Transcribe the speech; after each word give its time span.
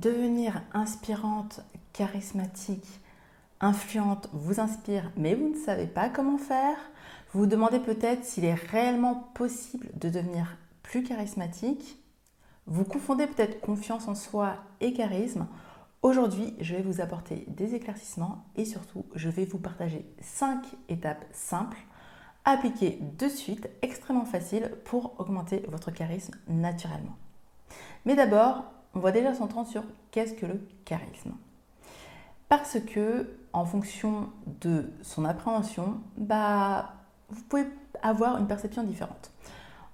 devenir 0.00 0.62
inspirante, 0.72 1.60
charismatique, 1.92 3.00
influente 3.60 4.28
vous 4.32 4.58
inspire, 4.58 5.10
mais 5.16 5.34
vous 5.34 5.50
ne 5.50 5.58
savez 5.58 5.86
pas 5.86 6.08
comment 6.08 6.38
faire, 6.38 6.76
vous 7.32 7.40
vous 7.40 7.46
demandez 7.46 7.78
peut-être 7.78 8.24
s'il 8.24 8.44
est 8.44 8.54
réellement 8.54 9.30
possible 9.34 9.88
de 9.94 10.08
devenir 10.08 10.56
plus 10.82 11.02
charismatique, 11.02 11.98
vous 12.66 12.84
confondez 12.84 13.26
peut-être 13.26 13.60
confiance 13.60 14.08
en 14.08 14.14
soi 14.14 14.56
et 14.80 14.92
charisme. 14.92 15.46
Aujourd'hui, 16.02 16.54
je 16.60 16.74
vais 16.74 16.82
vous 16.82 17.00
apporter 17.00 17.44
des 17.48 17.74
éclaircissements 17.74 18.44
et 18.56 18.64
surtout, 18.64 19.04
je 19.14 19.28
vais 19.28 19.44
vous 19.44 19.58
partager 19.58 20.06
5 20.20 20.64
étapes 20.88 21.24
simples 21.32 21.78
appliquées 22.46 22.98
de 23.18 23.28
suite, 23.28 23.68
extrêmement 23.82 24.24
faciles 24.24 24.72
pour 24.84 25.20
augmenter 25.20 25.62
votre 25.68 25.90
charisme 25.90 26.34
naturellement. 26.48 27.16
Mais 28.06 28.16
d'abord, 28.16 28.64
on 28.94 29.00
va 29.00 29.12
déjà 29.12 29.34
s'entendre 29.34 29.68
sur 29.68 29.82
qu'est-ce 30.10 30.34
que 30.34 30.46
le 30.46 30.60
charisme. 30.84 31.32
Parce 32.48 32.78
que, 32.80 33.28
en 33.52 33.64
fonction 33.64 34.30
de 34.60 34.90
son 35.02 35.24
appréhension, 35.24 36.00
bah, 36.16 36.94
vous 37.28 37.42
pouvez 37.42 37.66
avoir 38.02 38.38
une 38.38 38.46
perception 38.46 38.82
différente. 38.82 39.30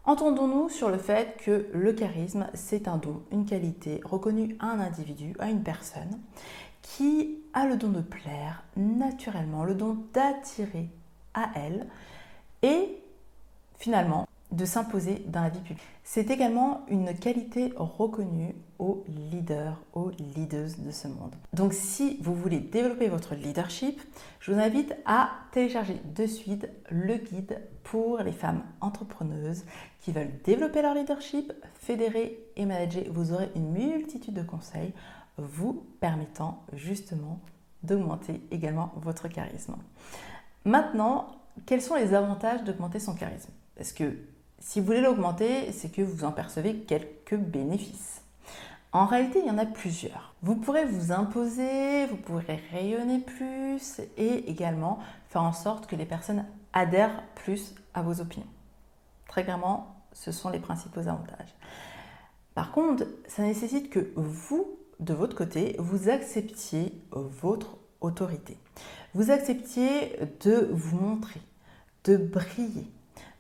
Entendons-nous 0.05 0.69
sur 0.69 0.89
le 0.89 0.99
fait 0.99 1.37
que 1.45 1.69
le 1.75 1.93
charisme, 1.93 2.47
c'est 2.55 2.87
un 2.87 2.97
don, 2.97 3.23
une 3.33 3.45
qualité 3.45 4.01
reconnue 4.05 4.57
à 4.61 4.67
un 4.67 4.81
individu, 4.81 5.35
à 5.41 5.51
une 5.51 5.63
personne, 5.63 6.21
qui 6.81 7.39
a 7.53 7.67
le 7.67 7.77
don 7.77 7.89
de 7.89 8.01
plaire 8.01 8.63
naturellement, 8.77 9.65
le 9.65 9.75
don 9.75 9.99
d'attirer 10.15 10.89
à 11.35 11.51
elle 11.57 11.89
et 12.63 13.03
finalement 13.79 14.26
de 14.53 14.65
s'imposer 14.65 15.25
dans 15.27 15.43
la 15.43 15.49
vie 15.49 15.61
publique. 15.61 15.83
C'est 16.05 16.31
également 16.31 16.83
une 16.89 17.15
qualité 17.15 17.73
reconnue 17.77 18.55
aux 18.79 19.05
leaders, 19.09 19.81
aux 19.93 20.11
leaders 20.37 20.71
de 20.79 20.91
ce 20.91 21.09
monde. 21.09 21.35
Donc 21.53 21.73
si 21.73 22.19
vous 22.23 22.35
voulez 22.35 22.61
développer 22.61 23.09
votre 23.09 23.35
leadership, 23.35 24.01
je 24.41 24.53
vous 24.53 24.61
invite 24.61 24.95
à 25.05 25.31
télécharger 25.53 26.01
de 26.15 26.27
suite 26.27 26.69
le 26.91 27.17
guide 27.17 27.61
pour 27.83 28.19
les 28.19 28.33
femmes 28.33 28.63
entrepreneuses 28.81 29.65
qui 30.01 30.13
veulent 30.13 30.33
développer 30.45 30.83
leur 30.83 30.95
leadership, 30.95 31.53
fédérer 31.75 32.39
et 32.57 32.67
manager. 32.67 33.05
Vous 33.11 33.33
aurez 33.33 33.51
une 33.57 33.73
multitude 33.73 34.35
de 34.35 34.43
conseils 34.43 34.93
vous 35.39 35.85
permettant 36.01 36.63
justement 36.73 37.41
d'augmenter 37.83 38.41
également 38.51 38.93
votre 38.97 39.29
charisme. 39.29 39.77
Maintenant, 40.65 41.29
quels 41.67 41.83
sont 41.83 41.95
les 41.95 42.15
avantages 42.15 42.65
d'augmenter 42.65 42.99
son 42.99 43.15
charisme? 43.15 43.51
Parce 43.77 43.93
que 43.93 44.17
si 44.61 44.81
vous 44.81 44.87
voulez 44.87 45.01
l'augmenter, 45.01 45.73
c'est 45.73 45.91
que 45.91 46.03
vous 46.03 46.25
en 46.25 46.33
percevez 46.33 46.77
quelques 46.77 47.37
bénéfices. 47.37 48.23
En 48.93 49.05
réalité, 49.05 49.41
il 49.41 49.47
y 49.47 49.51
en 49.51 49.59
a 49.59 49.67
plusieurs. 49.67 50.35
Vous 50.43 50.57
pourrez 50.57 50.85
vous 50.87 51.13
imposer, 51.13 52.07
vous 52.07 52.17
pourrez 52.17 52.63
rayonner 52.73 53.19
plus 53.19 54.01
et 54.17 54.51
également 54.51 54.99
faire 55.29 55.43
en 55.43 55.53
sorte 55.53 55.87
que 55.87 55.97
les 55.97 56.07
personnes 56.07 56.47
adhèrent 56.73 57.23
plus 57.35 57.75
à 57.95 58.03
vos 58.03 58.21
opinions. 58.21 58.47
Très 59.29 59.45
clairement, 59.45 59.97
ce 60.13 60.33
sont 60.33 60.49
les 60.49 60.61
principaux 60.61 61.01
avantages. 61.01 61.55
Par 62.55 62.73
contre, 62.73 63.05
ça 63.29 63.43
nécessite 63.43 63.91
que 63.91 64.13
vous, 64.17 64.79
de 64.99 65.13
votre 65.13 65.37
côté, 65.37 65.77
vous 65.79 66.09
acceptiez 66.09 66.93
votre 67.11 67.77
autorité. 68.01 68.57
Vous 69.13 69.31
acceptiez 69.31 70.19
de 70.43 70.71
vous 70.73 70.97
montrer, 70.99 71.41
de 72.05 72.17
briller, 72.17 72.87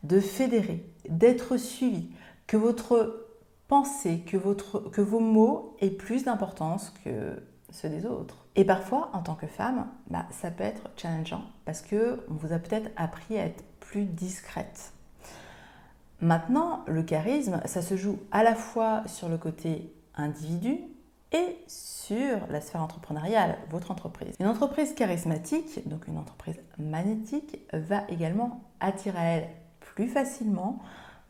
de 0.03 0.21
fédérer, 0.21 0.85
d'être 1.09 1.57
suivi, 1.57 2.11
que 2.47 2.57
votre 2.57 3.27
pensée, 3.69 4.21
que, 4.21 4.37
vos 4.37 5.21
mots 5.21 5.77
aient 5.81 5.91
plus 5.91 6.25
d'importance 6.25 6.93
que 7.05 7.43
ceux 7.71 7.89
des 7.89 8.07
autres. 8.07 8.47
Et 8.55 8.65
parfois, 8.65 9.11
en 9.13 9.23
tant 9.23 9.35
que 9.35 9.47
femme, 9.47 9.87
bah, 10.09 10.27
ça 10.31 10.51
peut 10.51 10.65
être 10.65 10.91
challengeant 10.97 11.43
parce 11.65 11.83
que 11.83 12.25
on 12.31 12.35
vous 12.35 12.53
a 12.53 12.59
peut-être 12.59 12.91
appris 12.97 13.39
à 13.39 13.45
être 13.45 13.65
plus 13.81 14.05
discrète. 14.05 14.93
Maintenant, 16.21 16.85
le 16.87 17.03
charisme, 17.03 17.61
ça 17.67 17.83
se 17.83 17.97
joue 17.97 18.19
à 18.31 18.43
la 18.43 18.55
fois 18.55 19.03
sur 19.06 19.29
le 19.29 19.37
côté 19.37 19.93
individu 20.15 20.79
et 21.33 21.59
sur 21.67 22.39
la 22.49 22.61
sphère 22.61 22.83
entrepreneuriale, 22.83 23.59
votre 23.69 23.91
entreprise. 23.91 24.35
Une 24.41 24.47
entreprise 24.47 24.95
charismatique, 24.95 25.87
donc 25.87 26.06
une 26.06 26.17
entreprise 26.17 26.59
magnétique, 26.79 27.59
va 27.73 28.05
également 28.09 28.62
attirer 28.81 29.19
à 29.19 29.25
elle 29.25 29.49
plus 29.97 30.07
facilement 30.07 30.79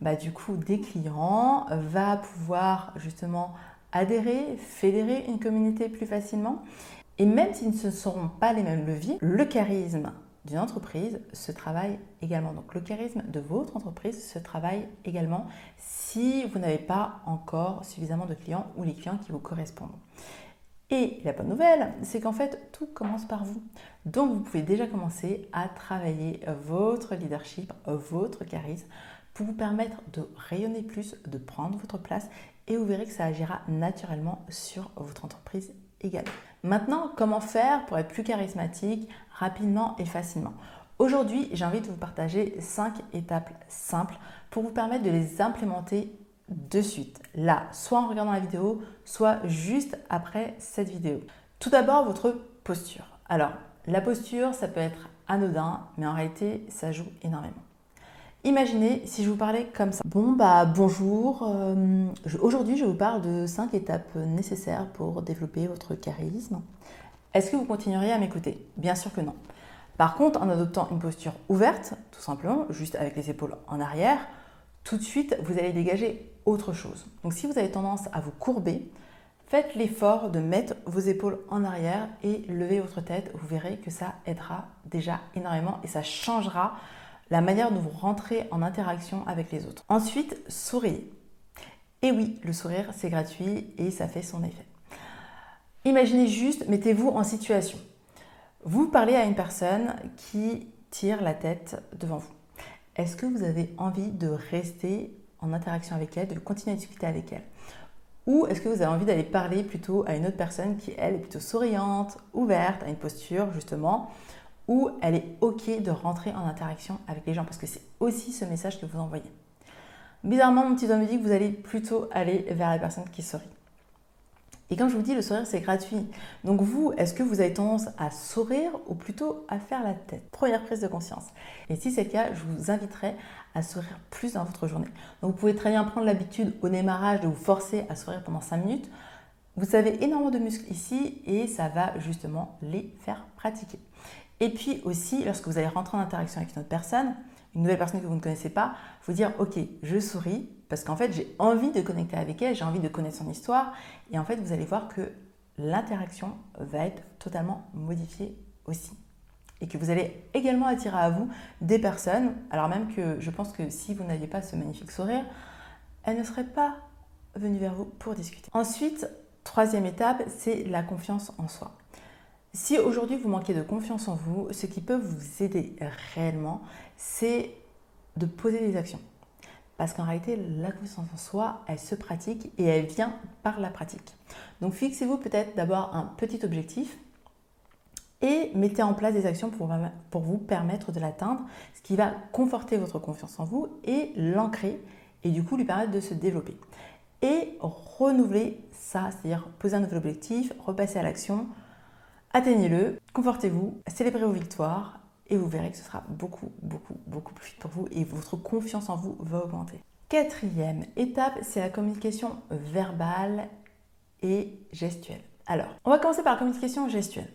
bah, 0.02 0.14
du 0.14 0.30
coup 0.30 0.58
des 0.58 0.80
clients, 0.80 1.66
va 1.70 2.18
pouvoir 2.18 2.92
justement 2.96 3.54
adhérer, 3.92 4.58
fédérer 4.58 5.24
une 5.26 5.38
communauté 5.38 5.88
plus 5.88 6.04
facilement. 6.04 6.62
Et 7.18 7.24
même 7.24 7.54
si 7.54 7.72
ce 7.72 7.86
ne 7.86 7.92
seront 7.92 8.28
pas 8.28 8.52
les 8.52 8.62
mêmes 8.62 8.86
leviers, 8.86 9.16
le 9.22 9.44
charisme 9.46 10.12
d'une 10.44 10.58
entreprise 10.58 11.20
se 11.32 11.50
travaille 11.50 11.98
également. 12.20 12.52
Donc 12.52 12.74
le 12.74 12.80
charisme 12.80 13.22
de 13.26 13.40
votre 13.40 13.74
entreprise 13.74 14.22
se 14.22 14.38
travaille 14.38 14.86
également 15.06 15.46
si 15.78 16.44
vous 16.44 16.58
n'avez 16.58 16.78
pas 16.78 17.20
encore 17.24 17.84
suffisamment 17.84 18.26
de 18.26 18.34
clients 18.34 18.66
ou 18.76 18.84
les 18.84 18.94
clients 18.94 19.18
qui 19.24 19.32
vous 19.32 19.38
correspondent. 19.38 19.96
Et 20.90 21.20
la 21.24 21.32
bonne 21.32 21.48
nouvelle, 21.48 21.92
c'est 22.02 22.20
qu'en 22.20 22.32
fait, 22.32 22.70
tout 22.72 22.86
commence 22.86 23.24
par 23.24 23.44
vous. 23.44 23.62
Donc, 24.04 24.32
vous 24.32 24.40
pouvez 24.40 24.62
déjà 24.62 24.86
commencer 24.86 25.48
à 25.52 25.68
travailler 25.68 26.40
votre 26.64 27.14
leadership, 27.16 27.72
votre 27.86 28.44
charisme 28.44 28.86
pour 29.34 29.46
vous 29.46 29.52
permettre 29.52 29.96
de 30.12 30.28
rayonner 30.36 30.82
plus, 30.82 31.16
de 31.26 31.38
prendre 31.38 31.76
votre 31.78 31.98
place 31.98 32.28
et 32.68 32.76
vous 32.76 32.86
verrez 32.86 33.04
que 33.04 33.12
ça 33.12 33.24
agira 33.24 33.60
naturellement 33.68 34.44
sur 34.48 34.90
votre 34.96 35.24
entreprise 35.24 35.72
également. 36.00 36.30
Maintenant, 36.62 37.10
comment 37.16 37.40
faire 37.40 37.84
pour 37.86 37.98
être 37.98 38.08
plus 38.08 38.24
charismatique 38.24 39.08
rapidement 39.30 39.96
et 39.98 40.04
facilement? 40.04 40.54
Aujourd'hui, 40.98 41.48
j'ai 41.52 41.64
envie 41.64 41.80
de 41.80 41.86
vous 41.86 41.96
partager 41.96 42.56
5 42.60 42.94
étapes 43.12 43.50
simples 43.68 44.16
pour 44.50 44.62
vous 44.62 44.70
permettre 44.70 45.04
de 45.04 45.10
les 45.10 45.42
implémenter 45.42 46.10
de 46.48 46.80
suite, 46.80 47.20
là, 47.34 47.64
soit 47.72 48.00
en 48.00 48.08
regardant 48.08 48.32
la 48.32 48.40
vidéo, 48.40 48.82
soit 49.04 49.38
juste 49.46 49.98
après 50.08 50.54
cette 50.58 50.88
vidéo. 50.88 51.20
Tout 51.58 51.70
d'abord, 51.70 52.04
votre 52.04 52.36
posture. 52.64 53.04
Alors, 53.28 53.52
la 53.86 54.00
posture, 54.00 54.54
ça 54.54 54.68
peut 54.68 54.80
être 54.80 55.08
anodin, 55.28 55.80
mais 55.96 56.06
en 56.06 56.14
réalité, 56.14 56.64
ça 56.68 56.92
joue 56.92 57.06
énormément. 57.22 57.54
Imaginez 58.44 59.02
si 59.06 59.24
je 59.24 59.30
vous 59.30 59.36
parlais 59.36 59.66
comme 59.74 59.90
ça. 59.90 60.02
Bon, 60.06 60.32
bah 60.32 60.64
bonjour. 60.66 61.42
Euh, 61.48 62.06
aujourd'hui, 62.40 62.76
je 62.76 62.84
vous 62.84 62.94
parle 62.94 63.22
de 63.22 63.44
5 63.44 63.74
étapes 63.74 64.14
nécessaires 64.14 64.86
pour 64.92 65.22
développer 65.22 65.66
votre 65.66 65.96
charisme. 65.96 66.60
Est-ce 67.34 67.50
que 67.50 67.56
vous 67.56 67.64
continueriez 67.64 68.12
à 68.12 68.18
m'écouter? 68.18 68.64
Bien 68.76 68.94
sûr 68.94 69.12
que 69.12 69.20
non. 69.20 69.34
Par 69.96 70.14
contre, 70.14 70.40
en 70.40 70.48
adoptant 70.48 70.88
une 70.92 71.00
posture 71.00 71.32
ouverte, 71.48 71.94
tout 72.12 72.20
simplement, 72.20 72.66
juste 72.70 72.94
avec 72.94 73.16
les 73.16 73.30
épaules 73.30 73.56
en 73.66 73.80
arrière, 73.80 74.18
tout 74.84 74.96
de 74.96 75.02
suite, 75.02 75.36
vous 75.42 75.58
allez 75.58 75.72
dégager 75.72 76.32
autre 76.46 76.72
chose. 76.72 77.06
Donc 77.22 77.34
si 77.34 77.46
vous 77.46 77.58
avez 77.58 77.70
tendance 77.70 78.08
à 78.12 78.20
vous 78.20 78.30
courber, 78.30 78.90
faites 79.46 79.74
l'effort 79.74 80.30
de 80.30 80.38
mettre 80.38 80.74
vos 80.86 81.00
épaules 81.00 81.40
en 81.50 81.64
arrière 81.64 82.08
et 82.22 82.38
lever 82.48 82.80
votre 82.80 83.00
tête. 83.02 83.30
Vous 83.34 83.46
verrez 83.46 83.76
que 83.78 83.90
ça 83.90 84.14
aidera 84.24 84.66
déjà 84.86 85.20
énormément 85.34 85.80
et 85.84 85.88
ça 85.88 86.02
changera 86.02 86.76
la 87.30 87.40
manière 87.40 87.72
dont 87.72 87.80
vous 87.80 87.90
rentrez 87.90 88.46
en 88.50 88.62
interaction 88.62 89.26
avec 89.26 89.50
les 89.50 89.66
autres. 89.66 89.84
Ensuite, 89.88 90.40
souriez. 90.48 91.10
Et 92.02 92.12
oui, 92.12 92.38
le 92.44 92.52
sourire, 92.52 92.90
c'est 92.92 93.10
gratuit 93.10 93.74
et 93.78 93.90
ça 93.90 94.06
fait 94.06 94.22
son 94.22 94.44
effet. 94.44 94.66
Imaginez 95.84 96.28
juste, 96.28 96.68
mettez-vous 96.68 97.08
en 97.08 97.24
situation. 97.24 97.78
Vous 98.64 98.88
parlez 98.88 99.14
à 99.14 99.24
une 99.24 99.34
personne 99.34 99.94
qui 100.16 100.68
tire 100.90 101.22
la 101.22 101.34
tête 101.34 101.82
devant 101.98 102.18
vous. 102.18 102.32
Est-ce 102.96 103.16
que 103.16 103.26
vous 103.26 103.42
avez 103.42 103.74
envie 103.78 104.10
de 104.10 104.28
rester 104.28 105.16
en 105.40 105.52
interaction 105.52 105.96
avec 105.96 106.16
elle, 106.16 106.28
de 106.28 106.38
continuer 106.38 106.74
à 106.74 106.78
discuter 106.78 107.06
avec 107.06 107.32
elle 107.32 107.42
Ou 108.26 108.46
est-ce 108.46 108.60
que 108.60 108.68
vous 108.68 108.82
avez 108.82 108.86
envie 108.86 109.04
d'aller 109.04 109.22
parler 109.22 109.62
plutôt 109.62 110.04
à 110.06 110.16
une 110.16 110.26
autre 110.26 110.36
personne 110.36 110.76
qui, 110.76 110.92
elle, 110.98 111.14
est 111.14 111.18
plutôt 111.18 111.40
souriante, 111.40 112.18
ouverte, 112.32 112.82
à 112.82 112.88
une 112.88 112.96
posture 112.96 113.52
justement, 113.52 114.10
où 114.68 114.90
elle 115.02 115.14
est 115.14 115.36
OK 115.40 115.80
de 115.80 115.90
rentrer 115.90 116.32
en 116.32 116.46
interaction 116.46 116.98
avec 117.08 117.24
les 117.26 117.34
gens? 117.34 117.44
Parce 117.44 117.58
que 117.58 117.66
c'est 117.66 117.82
aussi 118.00 118.32
ce 118.32 118.44
message 118.44 118.80
que 118.80 118.86
vous 118.86 118.98
envoyez. 118.98 119.30
Bizarrement, 120.24 120.68
mon 120.68 120.74
petit 120.74 120.86
doigt 120.86 120.96
me 120.96 121.06
dit 121.06 121.18
que 121.18 121.22
vous 121.22 121.32
allez 121.32 121.50
plutôt 121.50 122.08
aller 122.10 122.46
vers 122.50 122.70
la 122.70 122.78
personne 122.78 123.04
qui 123.10 123.22
sourit. 123.22 123.44
Et 124.68 124.76
comme 124.76 124.88
je 124.88 124.96
vous 124.96 125.02
dis, 125.02 125.14
le 125.14 125.22
sourire, 125.22 125.46
c'est 125.46 125.60
gratuit. 125.60 126.06
Donc 126.42 126.60
vous, 126.60 126.92
est-ce 126.96 127.14
que 127.14 127.22
vous 127.22 127.40
avez 127.40 127.52
tendance 127.52 127.86
à 127.98 128.10
sourire 128.10 128.70
ou 128.86 128.94
plutôt 128.94 129.44
à 129.48 129.60
faire 129.60 129.84
la 129.84 129.94
tête? 129.94 130.28
Première 130.30 130.64
prise 130.64 130.80
de 130.80 130.88
conscience. 130.88 131.26
Et 131.68 131.76
si 131.76 131.92
c'est 131.92 132.04
le 132.04 132.10
cas, 132.10 132.34
je 132.34 132.42
vous 132.42 132.70
inviterai 132.70 133.14
à 133.54 133.62
sourire 133.62 133.98
plus 134.10 134.32
dans 134.32 134.44
votre 134.44 134.66
journée. 134.66 134.88
Donc 135.22 135.32
vous 135.32 135.36
pouvez 135.38 135.54
très 135.54 135.70
bien 135.70 135.84
prendre 135.84 136.06
l'habitude 136.06 136.52
au 136.62 136.68
démarrage 136.68 137.20
de 137.20 137.28
vous 137.28 137.34
forcer 137.34 137.86
à 137.88 137.94
sourire 137.94 138.24
pendant 138.24 138.40
5 138.40 138.56
minutes. 138.56 138.90
Vous 139.56 139.76
avez 139.76 140.02
énormément 140.02 140.30
de 140.30 140.38
muscles 140.38 140.70
ici 140.70 141.22
et 141.24 141.46
ça 141.46 141.68
va 141.68 141.98
justement 142.00 142.58
les 142.60 142.92
faire 143.00 143.24
pratiquer. 143.36 143.78
Et 144.40 144.50
puis 144.50 144.82
aussi, 144.84 145.24
lorsque 145.24 145.46
vous 145.46 145.58
allez 145.58 145.68
rentrer 145.68 145.96
en 145.96 146.00
interaction 146.00 146.40
avec 146.40 146.54
une 146.54 146.60
autre 146.60 146.68
personne, 146.68 147.14
une 147.54 147.62
nouvelle 147.62 147.78
personne 147.78 148.02
que 148.02 148.06
vous 148.06 148.14
ne 148.14 148.20
connaissez 148.20 148.50
pas, 148.50 148.74
vous 149.06 149.14
dire 149.14 149.32
ok, 149.38 149.58
je 149.82 149.98
souris 149.98 150.50
parce 150.68 150.84
qu'en 150.84 150.96
fait 150.96 151.12
j'ai 151.12 151.34
envie 151.38 151.70
de 151.70 151.80
connecter 151.80 152.16
avec 152.16 152.40
elle, 152.42 152.54
j'ai 152.54 152.64
envie 152.64 152.80
de 152.80 152.88
connaître 152.88 153.16
son 153.16 153.30
histoire 153.30 153.72
et 154.10 154.18
en 154.18 154.24
fait 154.24 154.36
vous 154.36 154.52
allez 154.52 154.64
voir 154.64 154.88
que 154.88 155.10
l'interaction 155.58 156.32
va 156.58 156.86
être 156.86 157.02
totalement 157.18 157.68
modifiée 157.74 158.36
aussi. 158.66 158.92
Et 159.60 159.68
que 159.68 159.78
vous 159.78 159.88
allez 159.88 160.22
également 160.34 160.66
attirer 160.66 160.98
à 160.98 161.08
vous 161.08 161.30
des 161.62 161.78
personnes, 161.78 162.34
alors 162.50 162.68
même 162.68 162.92
que 162.94 163.18
je 163.20 163.30
pense 163.30 163.52
que 163.52 163.70
si 163.70 163.94
vous 163.94 164.04
n'aviez 164.04 164.26
pas 164.26 164.42
ce 164.42 164.54
magnifique 164.54 164.90
sourire, 164.90 165.24
elles 166.04 166.18
ne 166.18 166.24
seraient 166.24 166.44
pas 166.44 166.76
venues 167.34 167.58
vers 167.58 167.74
vous 167.74 167.86
pour 167.86 168.14
discuter. 168.14 168.50
Ensuite, 168.52 169.08
troisième 169.44 169.86
étape, 169.86 170.22
c'est 170.28 170.64
la 170.64 170.82
confiance 170.82 171.32
en 171.38 171.48
soi. 171.48 171.72
Si 172.52 172.78
aujourd'hui 172.78 173.16
vous 173.16 173.28
manquez 173.28 173.54
de 173.54 173.62
confiance 173.62 174.08
en 174.08 174.14
vous, 174.14 174.48
ce 174.50 174.66
qui 174.66 174.80
peut 174.80 174.96
vous 174.96 175.42
aider 175.42 175.76
réellement, 176.14 176.62
c'est 176.96 177.50
de 178.16 178.26
poser 178.26 178.60
des 178.60 178.76
actions. 178.76 179.00
Parce 179.76 179.92
qu'en 179.92 180.04
réalité, 180.04 180.36
la 180.36 180.72
confiance 180.72 181.06
en 181.12 181.16
soi, 181.16 181.62
elle 181.66 181.78
se 181.78 181.94
pratique 181.94 182.50
et 182.58 182.64
elle 182.64 182.86
vient 182.86 183.14
par 183.42 183.60
la 183.60 183.68
pratique. 183.68 184.14
Donc 184.60 184.72
fixez-vous 184.72 185.18
peut-être 185.18 185.54
d'abord 185.54 185.94
un 185.94 186.04
petit 186.16 186.44
objectif 186.44 186.98
et 188.22 188.50
mettez 188.54 188.82
en 188.82 188.94
place 188.94 189.12
des 189.12 189.26
actions 189.26 189.50
pour, 189.50 189.68
vous 190.20 190.38
permettre 190.38 190.92
de 190.92 191.00
l'atteindre, 191.00 191.42
ce 191.74 191.82
qui 191.82 191.96
va 191.96 192.14
conforter 192.32 192.78
votre 192.78 192.98
confiance 192.98 193.38
en 193.38 193.44
vous 193.44 193.68
et 193.84 194.12
l'ancrer 194.16 194.80
et 195.22 195.30
du 195.30 195.44
coup 195.44 195.56
lui 195.56 195.64
permettre 195.64 195.92
de 195.92 196.00
se 196.00 196.14
développer. 196.14 196.56
Et 197.20 197.58
renouveler 197.60 198.60
ça, 198.72 199.10
c'est-à-dire 199.10 199.48
poser 199.58 199.76
un 199.76 199.80
nouvel 199.80 199.98
objectif, 199.98 200.52
repasser 200.64 200.98
à 200.98 201.02
l'action, 201.02 201.46
atteignez-le, 202.32 202.98
confortez-vous, 203.12 203.80
célébrez 203.86 204.24
vos 204.24 204.32
victoires 204.32 205.00
et 205.28 205.36
vous 205.36 205.48
verrez 205.48 205.70
que 205.70 205.76
ce 205.76 205.84
sera 205.84 206.04
beaucoup, 206.08 206.50
beaucoup, 206.62 206.96
beaucoup 207.06 207.34
plus 207.34 207.46
vite 207.46 207.58
pour 207.58 207.70
vous 207.70 207.88
et 207.90 208.04
votre 208.04 208.36
confiance 208.36 208.88
en 208.88 208.96
vous 208.96 209.16
va 209.20 209.44
augmenter. 209.44 209.80
Quatrième 210.08 210.84
étape, 210.96 211.38
c'est 211.42 211.60
la 211.60 211.68
communication 211.68 212.36
verbale 212.50 213.48
et 214.22 214.60
gestuelle. 214.72 215.22
Alors, 215.46 215.68
on 215.84 215.90
va 215.90 215.98
commencer 215.98 216.22
par 216.22 216.34
la 216.34 216.38
communication 216.38 216.88
gestuelle. 216.88 217.32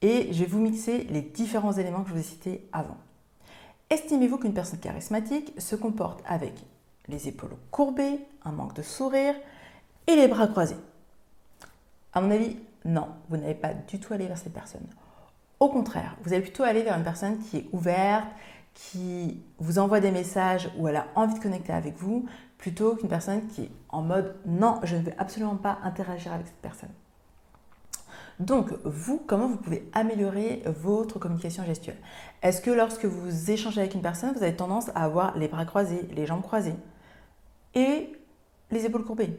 Et 0.00 0.32
je 0.32 0.40
vais 0.40 0.46
vous 0.46 0.58
mixer 0.58 1.04
les 1.04 1.22
différents 1.22 1.72
éléments 1.72 2.02
que 2.02 2.08
je 2.08 2.14
vous 2.14 2.20
ai 2.20 2.24
cités 2.24 2.68
avant. 2.72 2.96
Estimez-vous 3.90 4.38
qu'une 4.38 4.54
personne 4.54 4.80
charismatique 4.80 5.52
se 5.60 5.76
comporte 5.76 6.22
avec 6.26 6.54
les 7.08 7.28
épaules 7.28 7.56
courbées, 7.70 8.20
un 8.44 8.52
manque 8.52 8.74
de 8.74 8.82
sourire 8.82 9.34
et 10.06 10.16
les 10.16 10.28
bras 10.28 10.46
croisés? 10.46 10.76
À 12.14 12.20
mon 12.20 12.30
avis, 12.30 12.56
non, 12.84 13.08
vous 13.28 13.36
n'allez 13.36 13.54
pas 13.54 13.74
du 13.74 14.00
tout 14.00 14.12
aller 14.12 14.26
vers 14.26 14.38
cette 14.38 14.54
personne. 14.54 14.86
Au 15.62 15.68
contraire, 15.68 16.16
vous 16.24 16.32
allez 16.32 16.42
plutôt 16.42 16.64
aller 16.64 16.82
vers 16.82 16.96
une 16.96 17.04
personne 17.04 17.38
qui 17.38 17.58
est 17.58 17.68
ouverte, 17.70 18.26
qui 18.74 19.40
vous 19.60 19.78
envoie 19.78 20.00
des 20.00 20.10
messages 20.10 20.68
où 20.76 20.88
elle 20.88 20.96
a 20.96 21.06
envie 21.14 21.34
de 21.34 21.38
connecter 21.38 21.72
avec 21.72 21.96
vous, 21.98 22.26
plutôt 22.58 22.96
qu'une 22.96 23.08
personne 23.08 23.46
qui 23.46 23.62
est 23.62 23.70
en 23.88 24.02
mode 24.02 24.34
non, 24.44 24.80
je 24.82 24.96
ne 24.96 25.02
veux 25.02 25.12
absolument 25.18 25.54
pas 25.54 25.78
interagir 25.84 26.32
avec 26.32 26.48
cette 26.48 26.56
personne. 26.56 26.88
Donc, 28.40 28.72
vous, 28.82 29.22
comment 29.24 29.46
vous 29.46 29.56
pouvez 29.56 29.88
améliorer 29.92 30.64
votre 30.66 31.20
communication 31.20 31.64
gestuelle? 31.64 31.98
Est-ce 32.42 32.60
que 32.60 32.72
lorsque 32.72 33.04
vous 33.04 33.52
échangez 33.52 33.82
avec 33.82 33.94
une 33.94 34.02
personne, 34.02 34.32
vous 34.32 34.42
avez 34.42 34.56
tendance 34.56 34.88
à 34.96 35.04
avoir 35.04 35.38
les 35.38 35.46
bras 35.46 35.64
croisés, 35.64 36.08
les 36.16 36.26
jambes 36.26 36.42
croisées 36.42 36.74
et 37.76 38.10
les 38.72 38.84
épaules 38.84 39.04
courbées, 39.04 39.38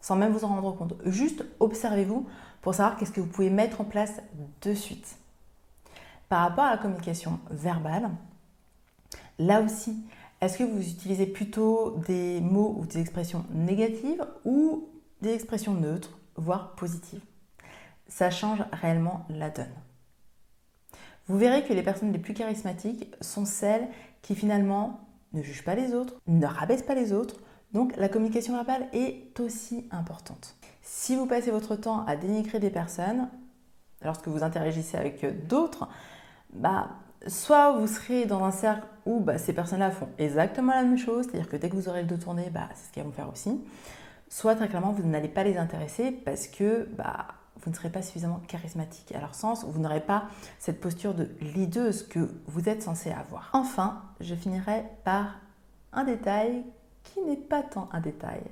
sans 0.00 0.16
même 0.16 0.32
vous 0.32 0.44
en 0.44 0.48
rendre 0.48 0.74
compte? 0.74 0.94
Juste 1.04 1.44
observez-vous 1.60 2.26
pour 2.60 2.74
savoir 2.74 2.96
qu'est-ce 2.96 3.12
que 3.12 3.20
vous 3.20 3.28
pouvez 3.28 3.50
mettre 3.50 3.80
en 3.80 3.84
place 3.84 4.14
de 4.62 4.74
suite. 4.74 5.19
Par 6.30 6.42
rapport 6.42 6.62
à 6.62 6.70
la 6.70 6.78
communication 6.78 7.40
verbale, 7.50 8.08
là 9.40 9.62
aussi, 9.62 9.96
est-ce 10.40 10.58
que 10.58 10.62
vous 10.62 10.80
utilisez 10.80 11.26
plutôt 11.26 11.96
des 12.06 12.40
mots 12.40 12.76
ou 12.78 12.86
des 12.86 13.00
expressions 13.00 13.44
négatives 13.52 14.24
ou 14.44 14.88
des 15.22 15.34
expressions 15.34 15.74
neutres, 15.74 16.16
voire 16.36 16.76
positives? 16.76 17.20
Ça 18.06 18.30
change 18.30 18.62
réellement 18.70 19.26
la 19.28 19.50
donne. 19.50 19.74
Vous 21.26 21.36
verrez 21.36 21.64
que 21.64 21.72
les 21.72 21.82
personnes 21.82 22.12
les 22.12 22.20
plus 22.20 22.34
charismatiques 22.34 23.12
sont 23.20 23.44
celles 23.44 23.88
qui 24.22 24.36
finalement 24.36 25.00
ne 25.32 25.42
jugent 25.42 25.64
pas 25.64 25.74
les 25.74 25.94
autres, 25.94 26.14
ne 26.28 26.46
rabaissent 26.46 26.84
pas 26.84 26.94
les 26.94 27.12
autres, 27.12 27.40
donc 27.72 27.96
la 27.96 28.08
communication 28.08 28.54
verbale 28.54 28.88
est 28.92 29.40
aussi 29.40 29.88
importante. 29.90 30.54
Si 30.80 31.16
vous 31.16 31.26
passez 31.26 31.50
votre 31.50 31.74
temps 31.74 32.06
à 32.06 32.14
dénigrer 32.14 32.60
des 32.60 32.70
personnes, 32.70 33.28
lorsque 34.00 34.28
vous 34.28 34.44
interagissez 34.44 34.96
avec 34.96 35.48
d'autres, 35.48 35.88
bah, 36.52 36.90
soit 37.26 37.78
vous 37.78 37.86
serez 37.86 38.26
dans 38.26 38.44
un 38.44 38.50
cercle 38.50 38.86
où 39.06 39.20
bah, 39.20 39.38
ces 39.38 39.52
personnes-là 39.52 39.90
font 39.90 40.08
exactement 40.18 40.72
la 40.72 40.82
même 40.82 40.98
chose, 40.98 41.26
c'est-à-dire 41.26 41.48
que 41.48 41.56
dès 41.56 41.68
que 41.68 41.76
vous 41.76 41.88
aurez 41.88 42.02
le 42.02 42.08
dos 42.08 42.16
tourné, 42.16 42.50
bah, 42.50 42.68
c'est 42.74 42.88
ce 42.88 42.92
qu'elles 42.92 43.04
vont 43.04 43.12
faire 43.12 43.30
aussi. 43.30 43.60
Soit 44.28 44.54
très 44.54 44.68
clairement, 44.68 44.92
vous 44.92 45.02
n'allez 45.02 45.28
pas 45.28 45.44
les 45.44 45.56
intéresser 45.56 46.12
parce 46.12 46.46
que 46.46 46.88
bah, 46.96 47.26
vous 47.62 47.70
ne 47.70 47.76
serez 47.76 47.90
pas 47.90 48.02
suffisamment 48.02 48.40
charismatique 48.46 49.12
à 49.12 49.20
leur 49.20 49.34
sens, 49.34 49.64
vous 49.64 49.80
n'aurez 49.80 50.00
pas 50.00 50.24
cette 50.58 50.80
posture 50.80 51.14
de 51.14 51.28
leaduse 51.40 52.02
que 52.04 52.30
vous 52.46 52.68
êtes 52.68 52.82
censé 52.82 53.10
avoir. 53.10 53.50
Enfin, 53.52 54.02
je 54.20 54.34
finirai 54.34 54.84
par 55.04 55.40
un 55.92 56.04
détail 56.04 56.64
qui 57.02 57.20
n'est 57.22 57.36
pas 57.36 57.62
tant 57.62 57.88
un 57.92 58.00
détail, 58.00 58.42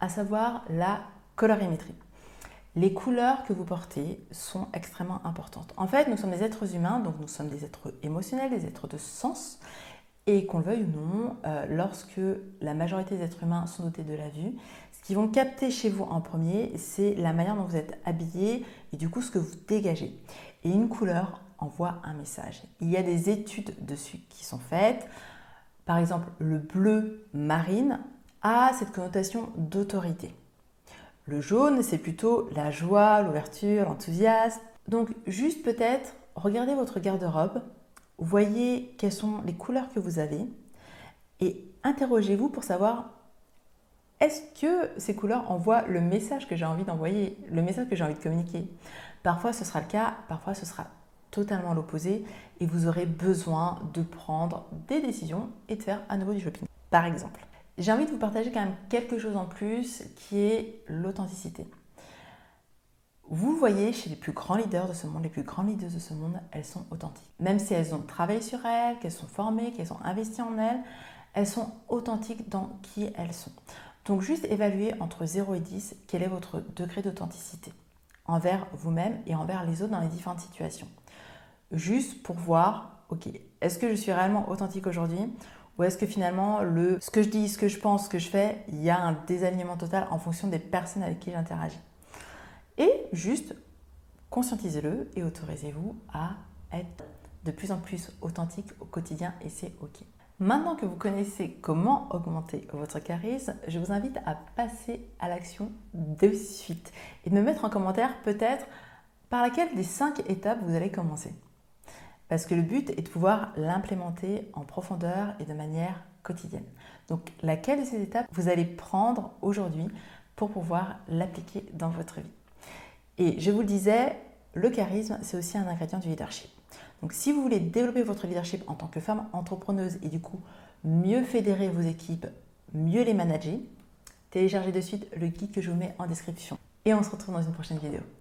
à 0.00 0.08
savoir 0.08 0.64
la 0.68 1.00
colorimétrie. 1.36 1.94
Les 2.76 2.92
couleurs 2.92 3.44
que 3.44 3.52
vous 3.52 3.64
portez 3.64 4.26
sont 4.32 4.66
extrêmement 4.72 5.24
importantes. 5.24 5.72
En 5.76 5.86
fait, 5.86 6.08
nous 6.08 6.16
sommes 6.16 6.32
des 6.32 6.42
êtres 6.42 6.74
humains, 6.74 6.98
donc 6.98 7.14
nous 7.20 7.28
sommes 7.28 7.48
des 7.48 7.64
êtres 7.64 7.94
émotionnels, 8.02 8.50
des 8.50 8.66
êtres 8.66 8.88
de 8.88 8.98
sens. 8.98 9.60
Et 10.26 10.46
qu'on 10.46 10.58
le 10.58 10.64
veuille 10.64 10.82
ou 10.84 10.98
non, 10.98 11.36
euh, 11.44 11.66
lorsque 11.68 12.20
la 12.60 12.74
majorité 12.74 13.16
des 13.16 13.24
êtres 13.24 13.42
humains 13.42 13.66
sont 13.66 13.84
dotés 13.84 14.02
de 14.02 14.14
la 14.14 14.28
vue, 14.28 14.54
ce 14.90 15.06
qu'ils 15.06 15.16
vont 15.16 15.28
capter 15.28 15.70
chez 15.70 15.90
vous 15.90 16.04
en 16.04 16.20
premier, 16.20 16.72
c'est 16.76 17.14
la 17.14 17.32
manière 17.32 17.54
dont 17.56 17.64
vous 17.64 17.76
êtes 17.76 18.00
habillé 18.06 18.64
et 18.92 18.96
du 18.96 19.10
coup 19.10 19.22
ce 19.22 19.30
que 19.30 19.38
vous 19.38 19.54
dégagez. 19.68 20.18
Et 20.64 20.70
une 20.70 20.88
couleur 20.88 21.42
envoie 21.58 22.00
un 22.04 22.14
message. 22.14 22.62
Il 22.80 22.90
y 22.90 22.96
a 22.96 23.02
des 23.02 23.30
études 23.30 23.74
dessus 23.84 24.18
qui 24.30 24.44
sont 24.44 24.58
faites. 24.58 25.06
Par 25.84 25.98
exemple, 25.98 26.28
le 26.38 26.58
bleu 26.58 27.28
marine 27.34 28.00
a 28.42 28.72
cette 28.72 28.92
connotation 28.92 29.50
d'autorité. 29.56 30.34
Le 31.26 31.40
jaune, 31.40 31.82
c'est 31.82 31.98
plutôt 31.98 32.48
la 32.54 32.70
joie, 32.70 33.22
l'ouverture, 33.22 33.84
l'enthousiasme. 33.84 34.60
Donc 34.88 35.08
juste 35.26 35.62
peut-être, 35.64 36.14
regardez 36.34 36.74
votre 36.74 37.00
garde-robe, 37.00 37.62
voyez 38.18 38.94
quelles 38.98 39.12
sont 39.12 39.40
les 39.46 39.54
couleurs 39.54 39.88
que 39.94 40.00
vous 40.00 40.18
avez 40.18 40.46
et 41.40 41.64
interrogez-vous 41.82 42.48
pour 42.48 42.64
savoir 42.64 43.10
est-ce 44.20 44.42
que 44.60 44.88
ces 44.98 45.14
couleurs 45.14 45.50
envoient 45.50 45.82
le 45.82 46.00
message 46.00 46.46
que 46.46 46.56
j'ai 46.56 46.64
envie 46.64 46.84
d'envoyer, 46.84 47.36
le 47.50 47.62
message 47.62 47.88
que 47.88 47.96
j'ai 47.96 48.04
envie 48.04 48.14
de 48.14 48.22
communiquer? 48.22 48.68
Parfois 49.22 49.52
ce 49.52 49.64
sera 49.64 49.80
le 49.80 49.86
cas, 49.86 50.14
parfois 50.28 50.54
ce 50.54 50.66
sera 50.66 50.86
totalement 51.30 51.74
l'opposé 51.74 52.24
et 52.60 52.66
vous 52.66 52.86
aurez 52.86 53.06
besoin 53.06 53.80
de 53.92 54.02
prendre 54.02 54.66
des 54.86 55.00
décisions 55.00 55.48
et 55.68 55.76
de 55.76 55.82
faire 55.82 56.02
à 56.08 56.16
nouveau 56.16 56.32
du 56.32 56.40
shopping. 56.40 56.66
Par 56.90 57.06
exemple, 57.06 57.40
j'ai 57.78 57.92
envie 57.92 58.06
de 58.06 58.10
vous 58.10 58.18
partager 58.18 58.52
quand 58.52 58.60
même 58.60 58.76
quelque 58.88 59.18
chose 59.18 59.36
en 59.36 59.46
plus 59.46 60.04
qui 60.16 60.38
est 60.38 60.84
l'authenticité. 60.88 61.66
Vous 63.28 63.56
voyez 63.56 63.92
chez 63.92 64.10
les 64.10 64.16
plus 64.16 64.32
grands 64.32 64.56
leaders 64.56 64.86
de 64.86 64.92
ce 64.92 65.06
monde, 65.06 65.22
les 65.22 65.30
plus 65.30 65.42
grandes 65.42 65.68
leaders 65.68 65.90
de 65.90 65.98
ce 65.98 66.12
monde, 66.12 66.38
elles 66.52 66.64
sont 66.64 66.84
authentiques. 66.90 67.30
Même 67.40 67.58
si 67.58 67.74
elles 67.74 67.94
ont 67.94 68.02
travaillé 68.02 68.42
sur 68.42 68.64
elles, 68.66 68.98
qu'elles 68.98 69.12
sont 69.12 69.26
formées, 69.26 69.72
qu'elles 69.72 69.92
ont 69.92 70.00
investi 70.04 70.42
en 70.42 70.58
elles, 70.58 70.80
elles 71.32 71.46
sont 71.46 71.72
authentiques 71.88 72.48
dans 72.48 72.78
qui 72.82 73.08
elles 73.16 73.32
sont. 73.32 73.50
Donc 74.04 74.20
juste 74.20 74.44
évaluer 74.44 74.92
entre 75.00 75.24
0 75.24 75.54
et 75.54 75.60
10 75.60 75.96
quel 76.06 76.22
est 76.22 76.28
votre 76.28 76.62
degré 76.76 77.02
d'authenticité 77.02 77.72
envers 78.26 78.66
vous-même 78.72 79.18
et 79.26 79.34
envers 79.34 79.64
les 79.64 79.82
autres 79.82 79.92
dans 79.92 80.00
les 80.00 80.08
différentes 80.08 80.40
situations. 80.40 80.88
Juste 81.72 82.22
pour 82.22 82.36
voir, 82.36 83.04
ok, 83.08 83.28
est-ce 83.60 83.78
que 83.78 83.88
je 83.88 83.94
suis 83.94 84.12
réellement 84.12 84.48
authentique 84.50 84.86
aujourd'hui 84.86 85.20
ou 85.78 85.82
est-ce 85.82 85.98
que 85.98 86.06
finalement, 86.06 86.62
le, 86.62 86.98
ce 87.00 87.10
que 87.10 87.22
je 87.22 87.28
dis, 87.28 87.48
ce 87.48 87.58
que 87.58 87.68
je 87.68 87.78
pense, 87.78 88.04
ce 88.04 88.08
que 88.08 88.18
je 88.18 88.28
fais, 88.28 88.64
il 88.68 88.82
y 88.82 88.90
a 88.90 88.98
un 88.98 89.12
désalignement 89.26 89.76
total 89.76 90.06
en 90.10 90.18
fonction 90.18 90.48
des 90.48 90.58
personnes 90.58 91.02
avec 91.02 91.20
qui 91.20 91.32
j'interagis 91.32 91.80
Et 92.78 92.90
juste, 93.12 93.54
conscientisez-le 94.30 95.10
et 95.16 95.22
autorisez-vous 95.22 95.96
à 96.12 96.30
être 96.72 97.04
de 97.44 97.50
plus 97.50 97.72
en 97.72 97.78
plus 97.78 98.10
authentique 98.20 98.70
au 98.80 98.84
quotidien 98.84 99.34
et 99.42 99.48
c'est 99.48 99.72
OK. 99.80 100.04
Maintenant 100.40 100.74
que 100.74 100.86
vous 100.86 100.96
connaissez 100.96 101.56
comment 101.60 102.08
augmenter 102.10 102.66
votre 102.72 102.98
charisme, 102.98 103.54
je 103.68 103.78
vous 103.78 103.92
invite 103.92 104.18
à 104.26 104.34
passer 104.56 105.08
à 105.20 105.28
l'action 105.28 105.70
de 105.92 106.32
suite 106.32 106.92
et 107.24 107.30
de 107.30 107.34
me 107.34 107.42
mettre 107.42 107.64
en 107.64 107.70
commentaire 107.70 108.20
peut-être 108.24 108.66
par 109.30 109.42
laquelle 109.42 109.74
des 109.76 109.84
cinq 109.84 110.28
étapes 110.28 110.58
vous 110.64 110.74
allez 110.74 110.90
commencer. 110.90 111.32
Parce 112.28 112.46
que 112.46 112.54
le 112.54 112.62
but 112.62 112.90
est 112.90 113.02
de 113.02 113.08
pouvoir 113.08 113.52
l'implémenter 113.56 114.48
en 114.54 114.62
profondeur 114.62 115.34
et 115.40 115.44
de 115.44 115.54
manière 115.54 116.02
quotidienne. 116.22 116.64
Donc, 117.08 117.32
laquelle 117.42 117.80
de 117.80 117.84
ces 117.84 118.02
étapes 118.02 118.26
vous 118.32 118.48
allez 118.48 118.64
prendre 118.64 119.32
aujourd'hui 119.42 119.88
pour 120.36 120.50
pouvoir 120.50 120.98
l'appliquer 121.08 121.66
dans 121.74 121.90
votre 121.90 122.20
vie? 122.20 122.32
Et 123.18 123.38
je 123.40 123.50
vous 123.50 123.60
le 123.60 123.66
disais, 123.66 124.16
le 124.54 124.70
charisme, 124.70 125.18
c'est 125.22 125.36
aussi 125.36 125.58
un 125.58 125.68
ingrédient 125.68 125.98
du 125.98 126.08
leadership. 126.08 126.50
Donc, 127.02 127.12
si 127.12 127.32
vous 127.32 127.42
voulez 127.42 127.60
développer 127.60 128.02
votre 128.02 128.26
leadership 128.26 128.64
en 128.68 128.74
tant 128.74 128.86
que 128.86 129.00
femme 129.00 129.26
entrepreneuse 129.32 129.98
et 130.02 130.08
du 130.08 130.20
coup 130.20 130.40
mieux 130.82 131.22
fédérer 131.22 131.68
vos 131.68 131.82
équipes, 131.82 132.26
mieux 132.72 133.02
les 133.02 133.14
manager, 133.14 133.58
téléchargez 134.30 134.72
de 134.72 134.80
suite 134.80 135.06
le 135.16 135.28
guide 135.28 135.52
que 135.52 135.60
je 135.60 135.70
vous 135.70 135.76
mets 135.76 135.94
en 135.98 136.06
description. 136.06 136.58
Et 136.86 136.94
on 136.94 137.02
se 137.02 137.10
retrouve 137.10 137.34
dans 137.34 137.42
une 137.42 137.52
prochaine 137.52 137.78
vidéo. 137.78 138.00